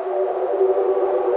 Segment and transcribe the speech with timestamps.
[0.00, 1.29] どうも。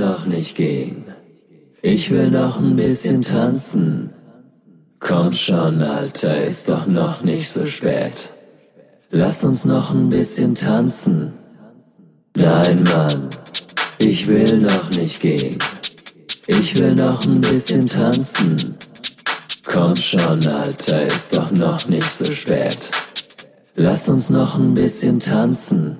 [0.00, 1.04] Noch nicht gehen.
[1.82, 4.10] Ich will noch ein bisschen tanzen.
[4.98, 8.32] Komm schon, Alter, ist doch noch nicht so spät.
[9.10, 11.32] Lass uns noch ein bisschen tanzen.
[12.36, 13.28] Nein, Mann,
[13.98, 15.58] ich will noch nicht gehen.
[16.46, 18.76] Ich will noch ein bisschen tanzen.
[19.64, 22.78] Komm schon, Alter, ist doch noch nicht so spät.
[23.74, 25.96] Lass uns noch ein bisschen tanzen.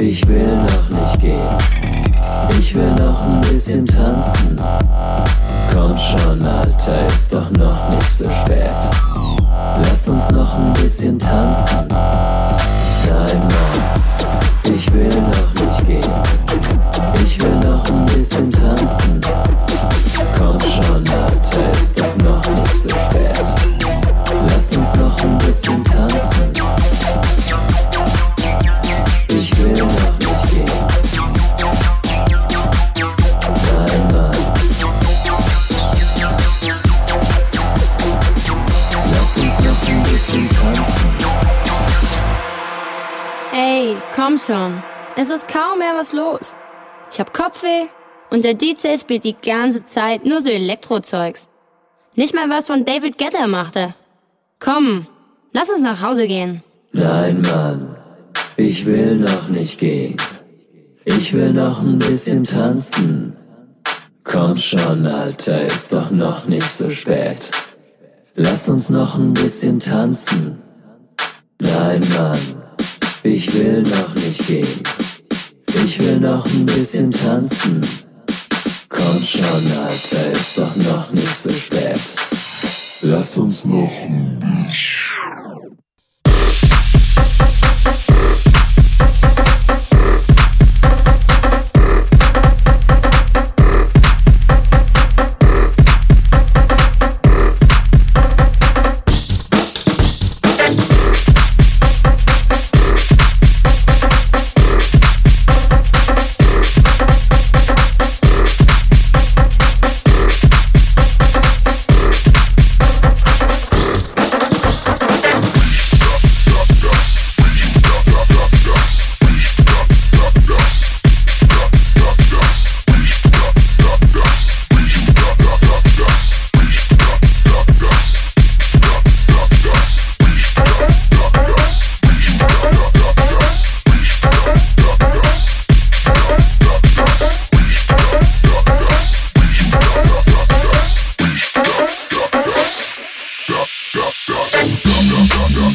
[0.00, 1.58] Ich will noch nicht gehen.
[2.58, 4.58] Ich will noch ein bisschen tanzen.
[5.72, 8.70] Komm schon, Alter, ist doch noch nicht so spät.
[9.82, 11.86] Lass uns noch ein bisschen tanzen.
[11.88, 16.39] Nein, Mann, ich will noch nicht gehen.
[44.50, 44.82] Schon.
[45.16, 46.56] Es ist kaum mehr was los.
[47.12, 47.86] Ich hab Kopfweh
[48.30, 51.48] und der DJ spielt die ganze Zeit nur so Elektrozeugs.
[52.16, 53.94] Nicht mal was von David Guetta machte.
[54.58, 55.06] Komm,
[55.52, 56.64] lass uns nach Hause gehen.
[56.92, 57.96] Nein, Mann,
[58.56, 60.16] ich will noch nicht gehen.
[61.04, 63.36] Ich will noch ein bisschen tanzen.
[64.24, 67.52] Komm schon, Alter, ist doch noch nicht so spät.
[68.34, 70.60] Lass uns noch ein bisschen tanzen.
[71.60, 72.59] Nein, Mann,
[73.22, 74.82] ich will noch nicht gehen.
[75.84, 77.80] Ich will noch ein bisschen tanzen.
[78.88, 82.00] Komm schon, Alter, ist doch noch nicht so spät.
[83.02, 84.40] Lass uns noch ein
[85.22, 85.29] I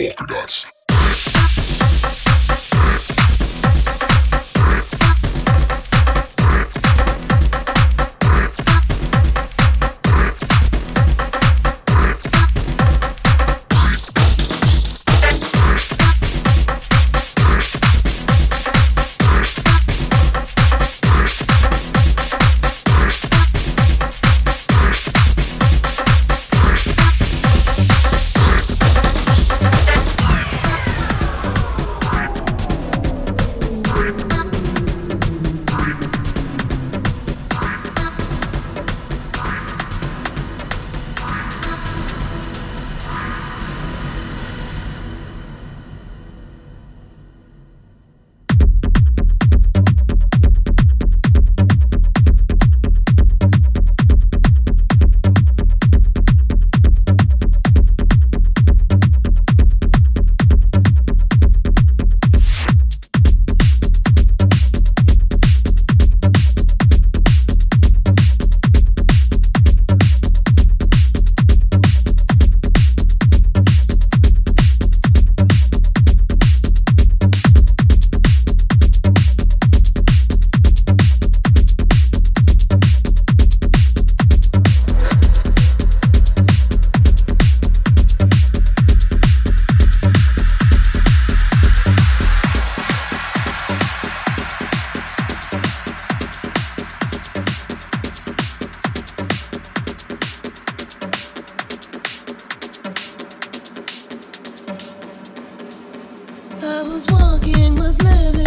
[0.00, 0.59] polka dots.
[106.90, 108.39] Was walking, was living.